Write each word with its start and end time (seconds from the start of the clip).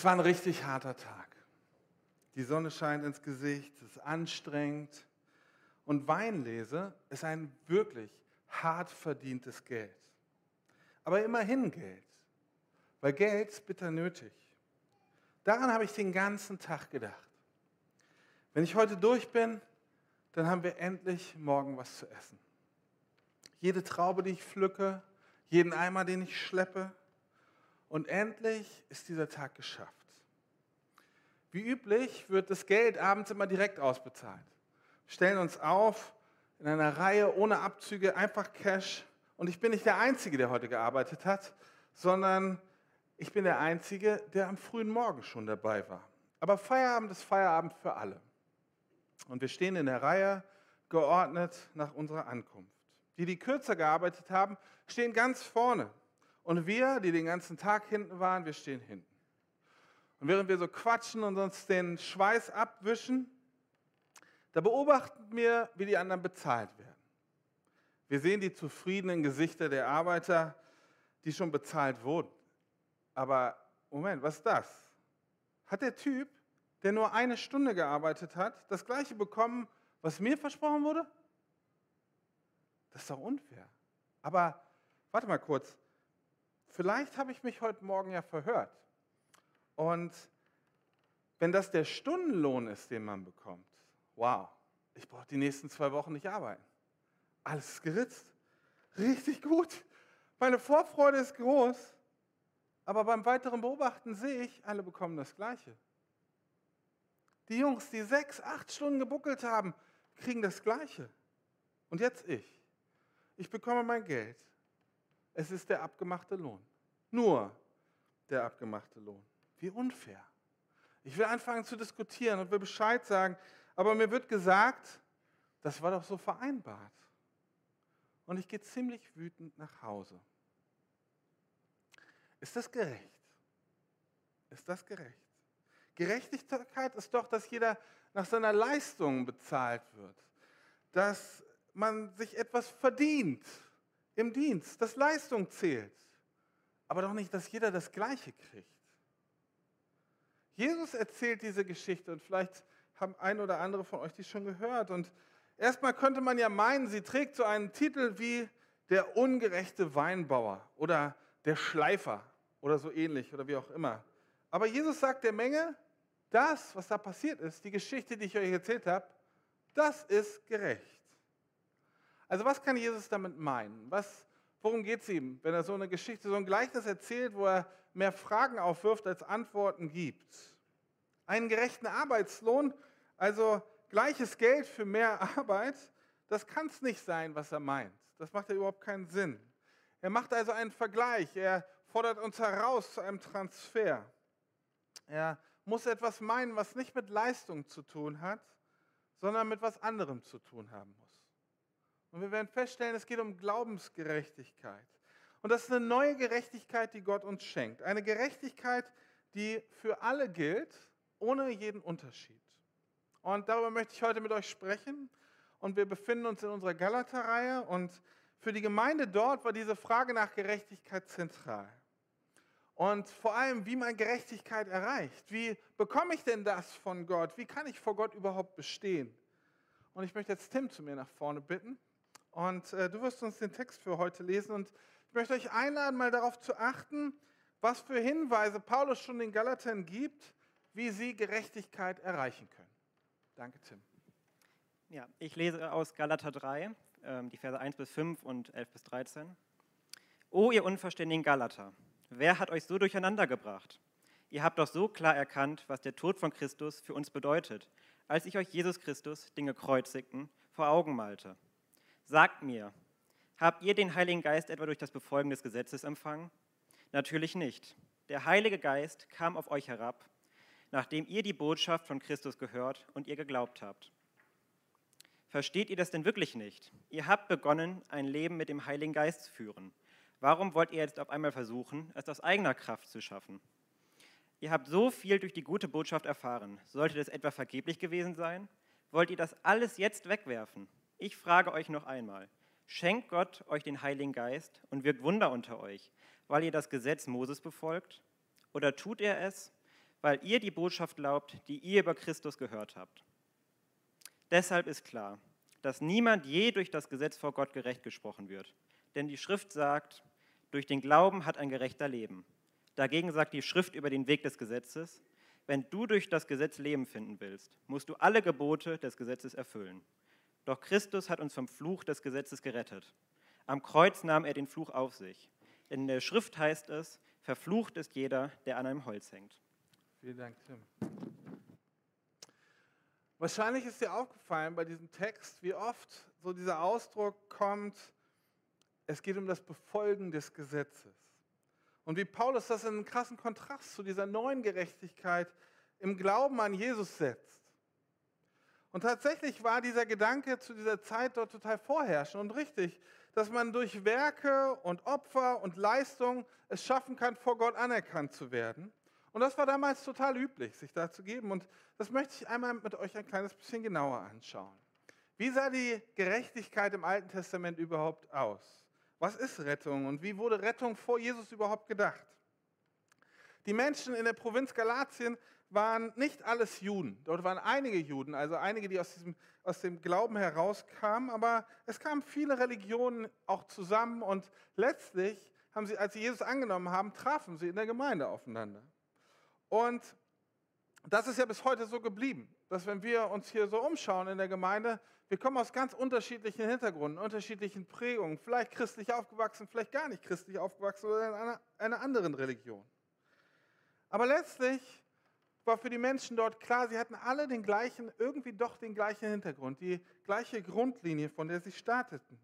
Es 0.00 0.04
war 0.06 0.12
ein 0.12 0.20
richtig 0.20 0.64
harter 0.64 0.96
Tag. 0.96 1.36
Die 2.34 2.42
Sonne 2.42 2.70
scheint 2.70 3.04
ins 3.04 3.20
Gesicht, 3.20 3.70
es 3.82 3.96
ist 3.96 3.98
anstrengend. 3.98 5.06
Und 5.84 6.08
Weinlese 6.08 6.94
ist 7.10 7.22
ein 7.22 7.54
wirklich 7.66 8.10
hart 8.48 8.88
verdientes 8.88 9.62
Geld. 9.62 9.94
Aber 11.04 11.22
immerhin 11.22 11.70
Geld, 11.70 12.02
weil 13.02 13.12
Geld 13.12 13.50
ist 13.50 13.66
bitter 13.66 13.90
nötig. 13.90 14.32
Daran 15.44 15.70
habe 15.70 15.84
ich 15.84 15.92
den 15.92 16.12
ganzen 16.12 16.58
Tag 16.58 16.88
gedacht. 16.88 17.28
Wenn 18.54 18.64
ich 18.64 18.74
heute 18.74 18.96
durch 18.96 19.28
bin, 19.28 19.60
dann 20.32 20.46
haben 20.46 20.62
wir 20.62 20.78
endlich 20.78 21.36
morgen 21.36 21.76
was 21.76 21.98
zu 21.98 22.10
essen. 22.10 22.38
Jede 23.60 23.84
Traube, 23.84 24.22
die 24.22 24.30
ich 24.30 24.42
pflücke, 24.42 25.02
jeden 25.50 25.74
Eimer, 25.74 26.06
den 26.06 26.22
ich 26.22 26.40
schleppe. 26.40 26.90
Und 27.90 28.06
endlich 28.06 28.84
ist 28.88 29.08
dieser 29.08 29.28
Tag 29.28 29.56
geschafft. 29.56 29.92
Wie 31.50 31.60
üblich 31.60 32.30
wird 32.30 32.48
das 32.48 32.64
Geld 32.66 32.96
abends 32.96 33.32
immer 33.32 33.48
direkt 33.48 33.80
ausbezahlt. 33.80 34.46
Wir 35.06 35.12
stellen 35.12 35.38
uns 35.38 35.58
auf 35.58 36.14
in 36.60 36.68
einer 36.68 36.96
Reihe 36.96 37.36
ohne 37.36 37.58
Abzüge, 37.58 38.16
einfach 38.16 38.52
Cash. 38.52 39.04
Und 39.36 39.48
ich 39.48 39.58
bin 39.58 39.72
nicht 39.72 39.84
der 39.84 39.98
Einzige, 39.98 40.38
der 40.38 40.50
heute 40.50 40.68
gearbeitet 40.68 41.24
hat, 41.24 41.52
sondern 41.92 42.62
ich 43.16 43.32
bin 43.32 43.42
der 43.42 43.58
Einzige, 43.58 44.22
der 44.34 44.46
am 44.48 44.56
frühen 44.56 44.88
Morgen 44.88 45.24
schon 45.24 45.46
dabei 45.46 45.86
war. 45.88 46.08
Aber 46.38 46.58
Feierabend 46.58 47.10
ist 47.10 47.24
Feierabend 47.24 47.74
für 47.74 47.94
alle. 47.94 48.20
Und 49.26 49.40
wir 49.40 49.48
stehen 49.48 49.74
in 49.74 49.86
der 49.86 50.00
Reihe, 50.00 50.44
geordnet 50.88 51.58
nach 51.74 51.92
unserer 51.94 52.28
Ankunft. 52.28 52.72
Die, 53.16 53.26
die 53.26 53.38
kürzer 53.38 53.74
gearbeitet 53.74 54.30
haben, 54.30 54.56
stehen 54.86 55.12
ganz 55.12 55.42
vorne. 55.42 55.90
Und 56.50 56.66
wir, 56.66 56.98
die 56.98 57.12
den 57.12 57.26
ganzen 57.26 57.56
Tag 57.56 57.86
hinten 57.86 58.18
waren, 58.18 58.44
wir 58.44 58.52
stehen 58.52 58.80
hinten. 58.80 59.06
Und 60.18 60.26
während 60.26 60.48
wir 60.48 60.58
so 60.58 60.66
quatschen 60.66 61.22
und 61.22 61.38
uns 61.38 61.64
den 61.64 61.96
Schweiß 61.96 62.50
abwischen, 62.50 63.30
da 64.50 64.60
beobachten 64.60 65.30
wir, 65.30 65.70
wie 65.76 65.86
die 65.86 65.96
anderen 65.96 66.22
bezahlt 66.22 66.76
werden. 66.76 66.96
Wir 68.08 68.18
sehen 68.18 68.40
die 68.40 68.52
zufriedenen 68.52 69.22
Gesichter 69.22 69.68
der 69.68 69.86
Arbeiter, 69.86 70.56
die 71.22 71.32
schon 71.32 71.52
bezahlt 71.52 72.02
wurden. 72.02 72.32
Aber 73.14 73.56
Moment, 73.88 74.20
was 74.20 74.38
ist 74.38 74.46
das? 74.46 74.90
Hat 75.66 75.82
der 75.82 75.94
Typ, 75.94 76.28
der 76.82 76.90
nur 76.90 77.12
eine 77.12 77.36
Stunde 77.36 77.76
gearbeitet 77.76 78.34
hat, 78.34 78.68
das 78.72 78.84
gleiche 78.84 79.14
bekommen, 79.14 79.68
was 80.02 80.18
mir 80.18 80.36
versprochen 80.36 80.82
wurde? 80.82 81.06
Das 82.90 83.02
ist 83.02 83.10
doch 83.10 83.20
unfair. 83.20 83.70
Aber 84.20 84.60
warte 85.12 85.28
mal 85.28 85.38
kurz. 85.38 85.78
Vielleicht 86.70 87.16
habe 87.16 87.32
ich 87.32 87.42
mich 87.42 87.60
heute 87.60 87.84
Morgen 87.84 88.12
ja 88.12 88.22
verhört. 88.22 88.70
Und 89.74 90.12
wenn 91.38 91.52
das 91.52 91.70
der 91.70 91.84
Stundenlohn 91.84 92.68
ist, 92.68 92.90
den 92.90 93.04
man 93.04 93.24
bekommt, 93.24 93.66
wow, 94.14 94.48
ich 94.94 95.08
brauche 95.08 95.26
die 95.26 95.36
nächsten 95.36 95.70
zwei 95.70 95.90
Wochen 95.92 96.12
nicht 96.12 96.26
arbeiten. 96.26 96.64
Alles 97.44 97.80
geritzt. 97.82 98.32
Richtig 98.98 99.42
gut. 99.42 99.84
Meine 100.38 100.58
Vorfreude 100.58 101.18
ist 101.18 101.34
groß. 101.34 101.96
Aber 102.84 103.04
beim 103.04 103.24
weiteren 103.24 103.60
Beobachten 103.60 104.14
sehe 104.14 104.42
ich, 104.42 104.64
alle 104.64 104.82
bekommen 104.82 105.16
das 105.16 105.34
Gleiche. 105.34 105.76
Die 107.48 107.58
Jungs, 107.58 107.90
die 107.90 108.02
sechs, 108.02 108.40
acht 108.40 108.70
Stunden 108.72 108.98
gebuckelt 108.98 109.42
haben, 109.42 109.74
kriegen 110.16 110.42
das 110.42 110.62
Gleiche. 110.62 111.10
Und 111.88 112.00
jetzt 112.00 112.28
ich. 112.28 112.62
Ich 113.36 113.48
bekomme 113.48 113.82
mein 113.82 114.04
Geld. 114.04 114.36
Es 115.34 115.50
ist 115.50 115.68
der 115.68 115.82
abgemachte 115.82 116.36
Lohn. 116.36 116.64
Nur 117.10 117.54
der 118.28 118.44
abgemachte 118.44 119.00
Lohn. 119.00 119.24
Wie 119.58 119.70
unfair. 119.70 120.24
Ich 121.02 121.16
will 121.16 121.24
anfangen 121.24 121.64
zu 121.64 121.76
diskutieren 121.76 122.40
und 122.40 122.50
will 122.50 122.58
Bescheid 122.58 123.04
sagen, 123.04 123.36
aber 123.74 123.94
mir 123.94 124.10
wird 124.10 124.28
gesagt, 124.28 125.00
das 125.62 125.80
war 125.80 125.90
doch 125.90 126.04
so 126.04 126.16
vereinbart. 126.16 126.92
Und 128.26 128.38
ich 128.38 128.46
gehe 128.46 128.60
ziemlich 128.60 129.16
wütend 129.16 129.56
nach 129.58 129.82
Hause. 129.82 130.20
Ist 132.40 132.54
das 132.56 132.70
gerecht? 132.70 133.10
Ist 134.50 134.68
das 134.68 134.84
gerecht? 134.84 135.18
Gerechtigkeit 135.94 136.94
ist 136.94 137.12
doch, 137.12 137.26
dass 137.26 137.48
jeder 137.50 137.78
nach 138.12 138.24
seiner 138.24 138.52
Leistung 138.52 139.26
bezahlt 139.26 139.82
wird. 139.94 140.24
Dass 140.92 141.44
man 141.74 142.14
sich 142.16 142.36
etwas 142.36 142.68
verdient 142.68 143.44
im 144.20 144.32
Dienst, 144.32 144.80
dass 144.80 144.96
Leistung 144.96 145.50
zählt. 145.50 145.92
Aber 146.88 147.02
doch 147.02 147.12
nicht, 147.12 147.32
dass 147.32 147.50
jeder 147.50 147.70
das 147.70 147.90
Gleiche 147.90 148.32
kriegt. 148.32 148.68
Jesus 150.54 150.94
erzählt 150.94 151.42
diese 151.42 151.64
Geschichte 151.64 152.12
und 152.12 152.22
vielleicht 152.22 152.64
haben 152.96 153.14
ein 153.18 153.40
oder 153.40 153.60
andere 153.60 153.82
von 153.82 154.00
euch 154.00 154.12
die 154.12 154.24
schon 154.24 154.44
gehört. 154.44 154.90
Und 154.90 155.10
erstmal 155.56 155.94
könnte 155.94 156.20
man 156.20 156.38
ja 156.38 156.48
meinen, 156.48 156.88
sie 156.88 157.00
trägt 157.00 157.36
so 157.36 157.44
einen 157.44 157.72
Titel 157.72 158.18
wie 158.18 158.48
der 158.90 159.16
ungerechte 159.16 159.94
Weinbauer 159.94 160.68
oder 160.76 161.16
der 161.44 161.56
Schleifer 161.56 162.22
oder 162.60 162.78
so 162.78 162.92
ähnlich 162.92 163.32
oder 163.32 163.46
wie 163.48 163.56
auch 163.56 163.70
immer. 163.70 164.04
Aber 164.50 164.66
Jesus 164.66 165.00
sagt 165.00 165.24
der 165.24 165.32
Menge, 165.32 165.76
das, 166.28 166.74
was 166.76 166.88
da 166.88 166.98
passiert 166.98 167.40
ist, 167.40 167.64
die 167.64 167.70
Geschichte, 167.70 168.16
die 168.16 168.26
ich 168.26 168.36
euch 168.36 168.50
erzählt 168.50 168.86
habe, 168.86 169.06
das 169.74 170.02
ist 170.04 170.44
gerecht. 170.46 170.99
Also 172.30 172.44
was 172.44 172.62
kann 172.62 172.76
Jesus 172.76 173.08
damit 173.08 173.36
meinen? 173.36 173.90
Was, 173.90 174.24
worum 174.62 174.84
geht 174.84 175.02
es 175.02 175.08
ihm, 175.08 175.40
wenn 175.42 175.52
er 175.52 175.64
so 175.64 175.74
eine 175.74 175.88
Geschichte, 175.88 176.28
so 176.28 176.36
ein 176.36 176.46
Gleichnis 176.46 176.86
erzählt, 176.86 177.34
wo 177.34 177.44
er 177.44 177.68
mehr 177.92 178.12
Fragen 178.12 178.60
aufwirft, 178.60 179.04
als 179.08 179.24
Antworten 179.24 179.88
gibt? 179.88 180.32
Einen 181.26 181.48
gerechten 181.48 181.88
Arbeitslohn, 181.88 182.72
also 183.16 183.60
gleiches 183.88 184.38
Geld 184.38 184.64
für 184.64 184.84
mehr 184.84 185.20
Arbeit, 185.36 185.74
das 186.28 186.46
kann 186.46 186.68
es 186.68 186.80
nicht 186.82 187.04
sein, 187.04 187.34
was 187.34 187.50
er 187.50 187.58
meint. 187.58 187.92
Das 188.16 188.32
macht 188.32 188.48
ja 188.48 188.54
überhaupt 188.54 188.80
keinen 188.80 189.08
Sinn. 189.08 189.40
Er 190.00 190.10
macht 190.10 190.32
also 190.32 190.52
einen 190.52 190.70
Vergleich. 190.70 191.36
Er 191.36 191.66
fordert 191.88 192.18
uns 192.18 192.38
heraus 192.38 192.94
zu 192.94 193.00
einem 193.00 193.20
Transfer. 193.20 194.08
Er 195.08 195.36
muss 195.64 195.84
etwas 195.84 196.20
meinen, 196.20 196.54
was 196.54 196.76
nicht 196.76 196.94
mit 196.94 197.10
Leistung 197.10 197.66
zu 197.66 197.82
tun 197.82 198.20
hat, 198.20 198.40
sondern 199.20 199.48
mit 199.48 199.60
was 199.62 199.82
anderem 199.82 200.22
zu 200.22 200.38
tun 200.38 200.70
haben 200.70 200.94
muss. 200.96 201.09
Und 202.12 202.20
wir 202.20 202.30
werden 202.30 202.48
feststellen, 202.48 202.96
es 202.96 203.06
geht 203.06 203.20
um 203.20 203.36
Glaubensgerechtigkeit. 203.36 204.86
Und 205.42 205.50
das 205.50 205.64
ist 205.64 205.70
eine 205.70 205.84
neue 205.84 206.16
Gerechtigkeit, 206.16 206.92
die 206.92 207.02
Gott 207.02 207.24
uns 207.24 207.42
schenkt. 207.42 207.82
Eine 207.82 208.02
Gerechtigkeit, 208.02 208.84
die 209.34 209.62
für 209.80 210.02
alle 210.02 210.28
gilt, 210.28 210.74
ohne 211.18 211.50
jeden 211.50 211.80
Unterschied. 211.80 212.40
Und 213.22 213.48
darüber 213.48 213.70
möchte 213.70 213.94
ich 213.94 214.02
heute 214.02 214.20
mit 214.20 214.32
euch 214.32 214.48
sprechen. 214.48 215.08
Und 215.60 215.76
wir 215.76 215.86
befinden 215.86 216.26
uns 216.26 216.42
in 216.42 216.48
unserer 216.48 216.74
Galater-Reihe. 216.74 217.62
Und 217.62 218.02
für 218.38 218.52
die 218.52 218.60
Gemeinde 218.60 219.06
dort 219.06 219.44
war 219.44 219.52
diese 219.52 219.76
Frage 219.76 220.14
nach 220.14 220.34
Gerechtigkeit 220.34 221.08
zentral. 221.08 221.70
Und 222.74 223.08
vor 223.08 223.34
allem, 223.36 223.66
wie 223.66 223.76
man 223.76 223.94
Gerechtigkeit 223.94 224.68
erreicht. 224.68 225.30
Wie 225.30 225.56
bekomme 225.76 226.14
ich 226.14 226.24
denn 226.24 226.44
das 226.44 226.74
von 226.76 227.06
Gott? 227.06 227.36
Wie 227.36 227.44
kann 227.44 227.66
ich 227.66 227.78
vor 227.78 227.94
Gott 227.94 228.14
überhaupt 228.14 228.56
bestehen? 228.56 229.14
Und 229.92 230.04
ich 230.04 230.14
möchte 230.14 230.32
jetzt 230.32 230.50
Tim 230.50 230.70
zu 230.70 230.82
mir 230.82 230.96
nach 230.96 231.08
vorne 231.10 231.42
bitten. 231.42 231.78
Und 232.32 232.72
äh, 232.72 232.88
du 232.88 233.02
wirst 233.02 233.22
uns 233.22 233.38
den 233.38 233.52
Text 233.52 233.82
für 233.82 233.98
heute 233.98 234.22
lesen. 234.22 234.52
Und 234.52 234.72
ich 235.08 235.14
möchte 235.14 235.34
euch 235.34 235.50
einladen, 235.52 235.96
mal 235.96 236.10
darauf 236.10 236.40
zu 236.40 236.56
achten, 236.58 237.12
was 237.60 237.80
für 237.80 238.00
Hinweise 238.00 238.60
Paulus 238.60 239.00
schon 239.00 239.18
den 239.18 239.32
Galatern 239.32 239.84
gibt, 239.84 240.34
wie 240.72 240.90
sie 240.90 241.16
Gerechtigkeit 241.16 241.98
erreichen 242.00 242.48
können. 242.50 242.70
Danke, 243.34 243.60
Tim. 243.60 243.82
Ja, 244.88 245.06
ich 245.18 245.36
lese 245.36 245.72
aus 245.72 245.94
Galater 245.94 246.32
3, 246.32 246.70
äh, 247.02 247.22
die 247.24 247.36
Verse 247.36 247.58
1 247.58 247.76
bis 247.76 247.90
5 247.90 248.22
und 248.22 248.52
11 248.54 248.70
bis 248.70 248.82
13. 248.84 249.36
O 250.30 250.52
ihr 250.52 250.64
unverständigen 250.64 251.22
Galater! 251.22 251.72
Wer 252.08 252.38
hat 252.38 252.50
euch 252.50 252.64
so 252.64 252.78
durcheinander 252.78 253.26
gebracht? 253.26 253.80
Ihr 254.30 254.42
habt 254.42 254.58
doch 254.58 254.66
so 254.66 254.88
klar 254.88 255.16
erkannt, 255.16 255.64
was 255.68 255.80
der 255.80 255.94
Tod 255.94 256.18
von 256.18 256.32
Christus 256.32 256.80
für 256.80 256.94
uns 256.94 257.10
bedeutet, 257.10 257.68
als 258.08 258.26
ich 258.26 258.36
euch 258.36 258.48
Jesus 258.48 258.80
Christus, 258.80 259.32
den 259.34 259.46
Gekreuzigten, 259.46 260.28
vor 260.50 260.68
Augen 260.68 260.94
malte. 260.94 261.36
Sagt 262.10 262.42
mir, 262.42 262.74
habt 263.38 263.62
ihr 263.62 263.72
den 263.72 263.94
Heiligen 263.94 264.20
Geist 264.20 264.50
etwa 264.50 264.66
durch 264.66 264.78
das 264.78 264.90
Befolgen 264.90 265.30
des 265.30 265.44
Gesetzes 265.44 265.84
empfangen? 265.84 266.28
Natürlich 266.90 267.36
nicht. 267.36 267.76
Der 268.08 268.24
Heilige 268.24 268.58
Geist 268.58 269.08
kam 269.10 269.36
auf 269.36 269.48
euch 269.48 269.68
herab, 269.68 270.10
nachdem 270.72 271.06
ihr 271.06 271.22
die 271.22 271.32
Botschaft 271.32 271.86
von 271.86 272.00
Christus 272.00 272.36
gehört 272.36 272.84
und 272.94 273.06
ihr 273.06 273.14
geglaubt 273.14 273.62
habt. 273.62 273.92
Versteht 275.28 275.70
ihr 275.70 275.76
das 275.76 275.92
denn 275.92 276.04
wirklich 276.04 276.34
nicht? 276.34 276.72
Ihr 276.88 277.06
habt 277.06 277.28
begonnen, 277.28 277.80
ein 277.86 278.06
Leben 278.06 278.36
mit 278.36 278.48
dem 278.48 278.66
Heiligen 278.66 278.92
Geist 278.92 279.26
zu 279.26 279.30
führen. 279.30 279.70
Warum 280.18 280.52
wollt 280.52 280.72
ihr 280.72 280.78
jetzt 280.78 280.98
auf 280.98 281.10
einmal 281.10 281.30
versuchen, 281.30 281.92
es 281.94 282.08
aus 282.08 282.18
eigener 282.18 282.54
Kraft 282.54 282.88
zu 282.88 283.00
schaffen? 283.00 283.40
Ihr 284.40 284.50
habt 284.50 284.66
so 284.66 284.90
viel 284.90 285.20
durch 285.20 285.32
die 285.32 285.44
gute 285.44 285.68
Botschaft 285.68 286.06
erfahren. 286.06 286.58
Sollte 286.66 286.96
das 286.96 287.06
etwa 287.06 287.30
vergeblich 287.30 287.78
gewesen 287.78 288.16
sein? 288.16 288.48
Wollt 288.90 289.10
ihr 289.10 289.16
das 289.16 289.36
alles 289.44 289.76
jetzt 289.76 290.08
wegwerfen? 290.08 290.66
Ich 291.02 291.16
frage 291.16 291.52
euch 291.52 291.70
noch 291.70 291.86
einmal. 291.86 292.28
Schenkt 292.66 293.08
Gott 293.08 293.42
euch 293.48 293.62
den 293.62 293.80
Heiligen 293.80 294.12
Geist 294.12 294.60
und 294.68 294.84
wirkt 294.84 295.02
Wunder 295.02 295.32
unter 295.32 295.58
euch, 295.58 295.90
weil 296.28 296.44
ihr 296.44 296.50
das 296.50 296.68
Gesetz 296.68 297.06
Moses 297.06 297.40
befolgt? 297.40 298.02
Oder 298.52 298.76
tut 298.76 299.00
er 299.00 299.18
es, 299.22 299.50
weil 300.02 300.20
ihr 300.22 300.40
die 300.40 300.50
Botschaft 300.50 300.96
glaubt, 300.96 301.38
die 301.48 301.58
ihr 301.60 301.80
über 301.80 301.94
Christus 301.94 302.36
gehört 302.36 302.76
habt. 302.76 303.02
Deshalb 304.30 304.66
ist 304.66 304.84
klar, 304.84 305.18
dass 305.62 305.80
niemand 305.80 306.26
je 306.26 306.50
durch 306.52 306.70
das 306.70 306.90
Gesetz 306.90 307.16
vor 307.16 307.32
Gott 307.32 307.54
gerecht 307.54 307.82
gesprochen 307.82 308.28
wird. 308.28 308.54
Denn 308.94 309.08
die 309.08 309.16
Schrift 309.16 309.52
sagt, 309.52 310.04
durch 310.50 310.66
den 310.66 310.82
Glauben 310.82 311.24
hat 311.24 311.38
ein 311.38 311.48
Gerechter 311.48 311.88
Leben. 311.88 312.26
Dagegen 312.74 313.10
sagt 313.10 313.32
die 313.32 313.40
Schrift 313.42 313.74
über 313.74 313.88
den 313.88 314.06
Weg 314.06 314.22
des 314.22 314.36
Gesetzes, 314.36 315.02
wenn 315.46 315.64
du 315.70 315.86
durch 315.86 316.10
das 316.10 316.26
Gesetz 316.26 316.58
Leben 316.58 316.84
finden 316.84 317.18
willst, 317.20 317.50
musst 317.68 317.88
du 317.88 317.94
alle 317.94 318.20
Gebote 318.20 318.76
des 318.76 318.98
Gesetzes 318.98 319.32
erfüllen. 319.32 319.80
Doch 320.50 320.60
Christus 320.60 321.08
hat 321.08 321.20
uns 321.20 321.32
vom 321.32 321.46
Fluch 321.46 321.84
des 321.84 322.02
Gesetzes 322.02 322.42
gerettet. 322.42 322.92
Am 323.46 323.62
Kreuz 323.62 324.02
nahm 324.02 324.24
er 324.24 324.34
den 324.34 324.48
Fluch 324.48 324.70
auf 324.70 324.96
sich. 324.96 325.30
In 325.68 325.86
der 325.86 326.00
Schrift 326.00 326.38
heißt 326.38 326.70
es, 326.70 326.98
verflucht 327.20 327.76
ist 327.76 327.94
jeder, 327.94 328.32
der 328.46 328.58
an 328.58 328.66
einem 328.66 328.84
Holz 328.84 329.12
hängt. 329.12 329.32
Vielen 330.00 330.16
Dank, 330.16 330.36
Tim. 330.46 330.66
Wahrscheinlich 333.18 333.64
ist 333.64 333.80
dir 333.80 333.94
aufgefallen 333.94 334.56
bei 334.56 334.64
diesem 334.64 334.90
Text, 334.90 335.40
wie 335.40 335.54
oft 335.54 336.04
so 336.20 336.32
dieser 336.32 336.60
Ausdruck 336.60 337.30
kommt, 337.30 337.78
es 338.88 339.02
geht 339.02 339.16
um 339.18 339.28
das 339.28 339.40
Befolgen 339.40 340.10
des 340.10 340.34
Gesetzes. 340.34 340.96
Und 341.84 341.96
wie 341.96 342.04
Paulus 342.04 342.48
das 342.48 342.64
in 342.64 342.70
einen 342.70 342.84
krassen 342.84 343.16
Kontrast 343.16 343.72
zu 343.74 343.84
dieser 343.84 344.04
neuen 344.04 344.42
Gerechtigkeit 344.42 345.32
im 345.78 345.96
Glauben 345.96 346.40
an 346.40 346.54
Jesus 346.54 346.98
setzt. 346.98 347.39
Und 348.72 348.82
tatsächlich 348.82 349.42
war 349.42 349.60
dieser 349.60 349.84
Gedanke 349.84 350.38
zu 350.38 350.54
dieser 350.54 350.80
Zeit 350.80 351.16
dort 351.16 351.32
total 351.32 351.58
vorherrschend 351.58 352.20
und 352.20 352.30
richtig, 352.36 352.80
dass 353.14 353.28
man 353.30 353.52
durch 353.52 353.84
Werke 353.84 354.54
und 354.62 354.86
Opfer 354.86 355.42
und 355.42 355.56
Leistung 355.56 356.24
es 356.48 356.64
schaffen 356.64 356.94
kann, 356.94 357.16
vor 357.16 357.36
Gott 357.36 357.56
anerkannt 357.56 358.12
zu 358.12 358.30
werden. 358.30 358.72
Und 359.12 359.22
das 359.22 359.36
war 359.36 359.46
damals 359.46 359.82
total 359.82 360.16
üblich, 360.16 360.56
sich 360.56 360.72
da 360.72 360.90
zu 360.90 361.02
geben. 361.02 361.32
Und 361.32 361.46
das 361.78 361.90
möchte 361.90 362.14
ich 362.14 362.28
einmal 362.28 362.54
mit 362.54 362.74
euch 362.76 362.96
ein 362.96 363.06
kleines 363.06 363.34
bisschen 363.34 363.62
genauer 363.62 363.98
anschauen. 363.98 364.56
Wie 365.16 365.30
sah 365.30 365.50
die 365.50 365.82
Gerechtigkeit 365.96 366.72
im 366.72 366.84
Alten 366.84 367.08
Testament 367.08 367.58
überhaupt 367.58 368.10
aus? 368.12 368.64
Was 369.00 369.16
ist 369.16 369.40
Rettung 369.40 369.86
und 369.86 370.02
wie 370.02 370.16
wurde 370.16 370.40
Rettung 370.40 370.76
vor 370.76 370.98
Jesus 370.98 371.32
überhaupt 371.32 371.66
gedacht? 371.66 372.06
Die 373.46 373.52
Menschen 373.52 373.94
in 373.94 374.04
der 374.04 374.12
Provinz 374.12 374.54
Galatien 374.54 375.16
waren 375.50 375.92
nicht 375.96 376.22
alles 376.22 376.60
Juden. 376.60 377.02
Dort 377.04 377.24
waren 377.24 377.38
einige 377.38 377.78
Juden, 377.78 378.14
also 378.14 378.36
einige, 378.36 378.68
die 378.68 378.78
aus, 378.78 378.94
diesem, 378.94 379.16
aus 379.42 379.60
dem 379.60 379.82
Glauben 379.82 380.16
herauskamen, 380.16 381.10
aber 381.10 381.46
es 381.66 381.80
kamen 381.80 382.02
viele 382.02 382.38
Religionen 382.38 383.08
auch 383.26 383.44
zusammen 383.44 384.02
und 384.02 384.30
letztlich 384.56 385.32
haben 385.52 385.66
sie, 385.66 385.76
als 385.76 385.94
sie 385.94 386.00
Jesus 386.00 386.22
angenommen 386.22 386.70
haben, 386.70 386.92
trafen 386.92 387.36
sie 387.36 387.48
in 387.48 387.56
der 387.56 387.66
Gemeinde 387.66 388.06
aufeinander. 388.06 388.62
Und 389.48 389.82
das 390.88 391.08
ist 391.08 391.18
ja 391.18 391.26
bis 391.26 391.44
heute 391.44 391.66
so 391.66 391.80
geblieben, 391.80 392.34
dass 392.48 392.66
wenn 392.66 392.82
wir 392.82 393.10
uns 393.10 393.30
hier 393.30 393.48
so 393.48 393.60
umschauen 393.60 394.08
in 394.08 394.18
der 394.18 394.28
Gemeinde, 394.28 394.80
wir 395.08 395.18
kommen 395.18 395.38
aus 395.38 395.52
ganz 395.52 395.74
unterschiedlichen 395.74 396.48
Hintergründen, 396.48 397.02
unterschiedlichen 397.02 397.66
Prägungen, 397.66 398.16
vielleicht 398.16 398.52
christlich 398.52 398.92
aufgewachsen, 398.92 399.48
vielleicht 399.48 399.72
gar 399.72 399.88
nicht 399.88 400.02
christlich 400.02 400.38
aufgewachsen 400.38 400.86
oder 400.86 401.08
in 401.08 401.14
einer, 401.14 401.40
einer 401.58 401.80
anderen 401.80 402.14
Religion. 402.14 402.64
Aber 403.88 404.06
letztlich 404.06 404.62
war 405.44 405.58
für 405.58 405.70
die 405.70 405.78
Menschen 405.78 406.16
dort 406.16 406.40
klar, 406.40 406.68
sie 406.68 406.78
hatten 406.78 406.94
alle 406.94 407.26
den 407.26 407.42
gleichen, 407.42 407.90
irgendwie 407.98 408.32
doch 408.32 408.56
den 408.56 408.74
gleichen 408.74 409.08
Hintergrund, 409.10 409.60
die 409.60 409.80
gleiche 410.04 410.42
Grundlinie, 410.42 411.08
von 411.08 411.28
der 411.28 411.40
sie 411.40 411.52
starteten. 411.52 412.18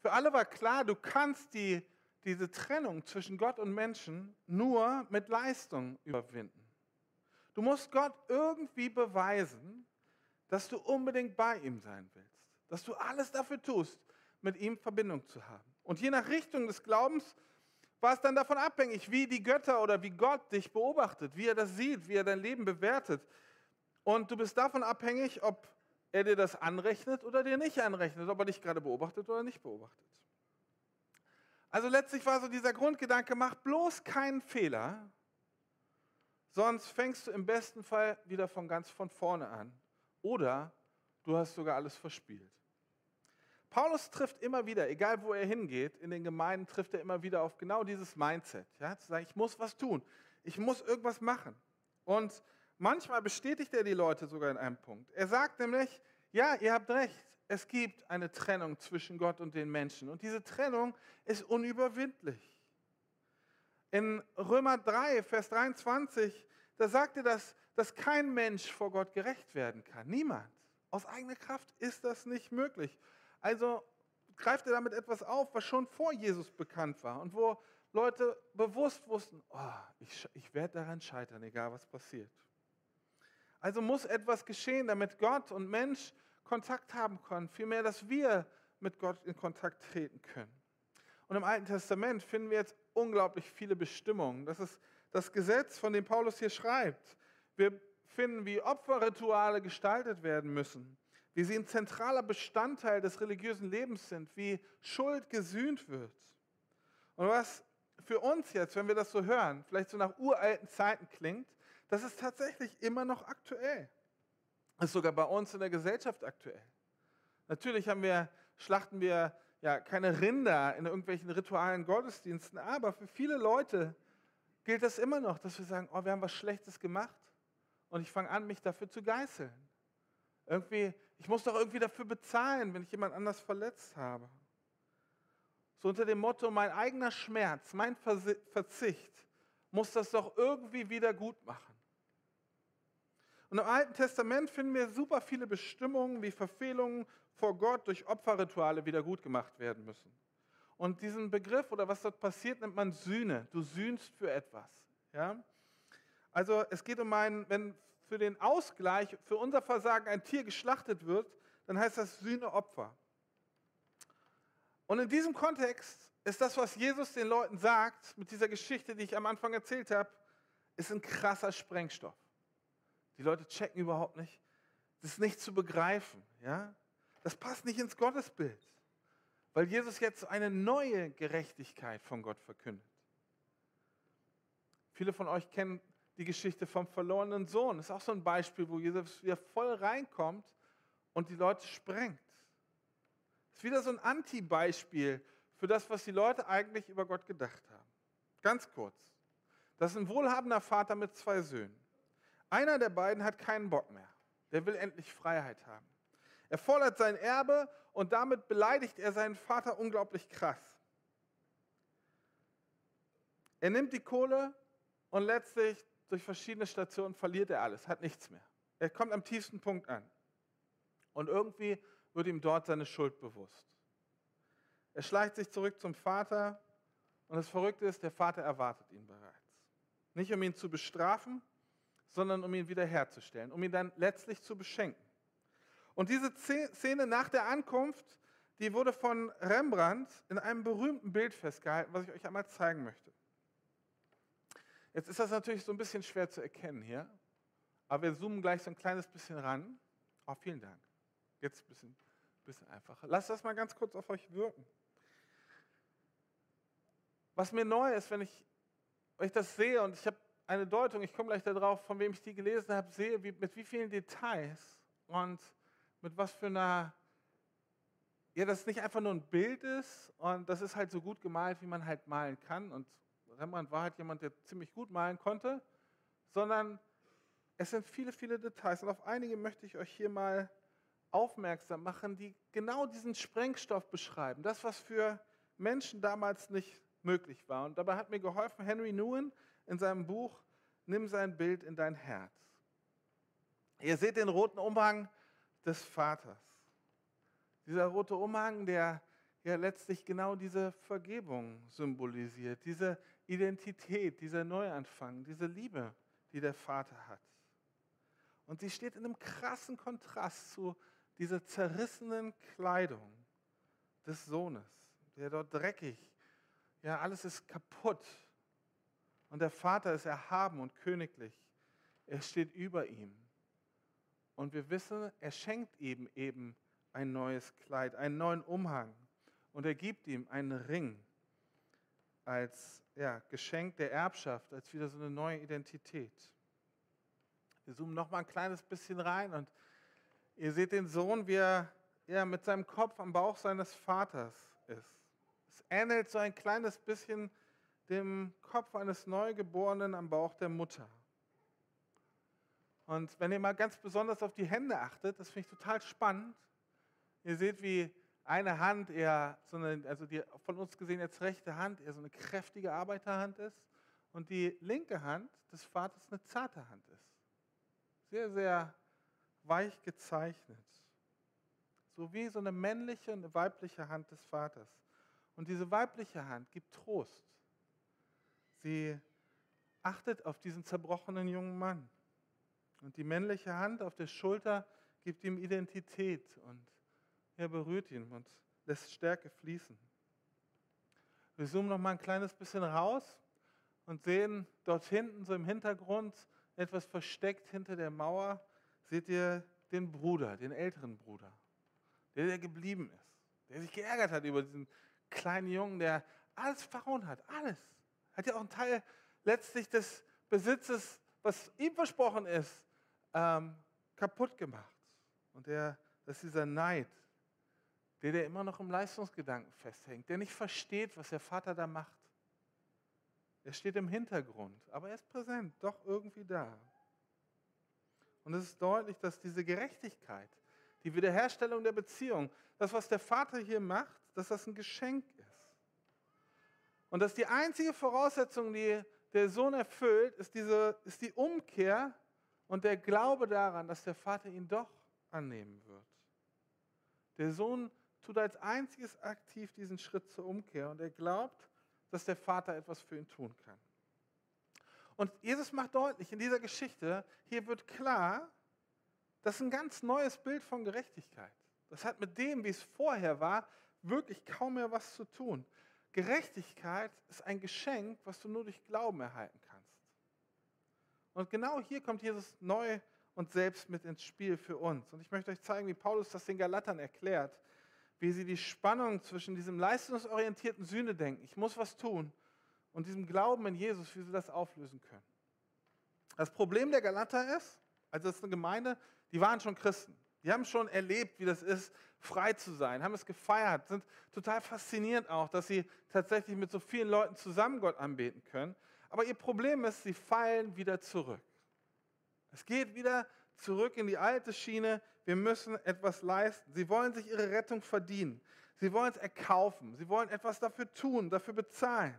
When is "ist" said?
61.24-61.42, 71.80-72.04, 94.58-94.80, 112.02-112.18, 114.80-114.92, 166.24-166.40, 170.76-170.90, 175.12-175.20, 187.86-187.90, 193.58-193.64, 199.92-199.96, 227.86-228.02, 245.08-245.18, 257.92-258.08, 269.64-270.12, 270.60-270.76, 317.24-317.48, 319.94-320.04, 344.66-345.00, 363.38-363.62, 366.88-367.12, 402.90-403.18, 412.26-412.64, 416.16-416.24, 424.96-425.08, 428.44-428.60, 435.16-435.56, 440.16-440.34, 440.84-441.00, 459.36-459.40, 467.08-467.22, 487.36-487.60, 488.16-488.22, 491.42-491.72, 499.64-499.82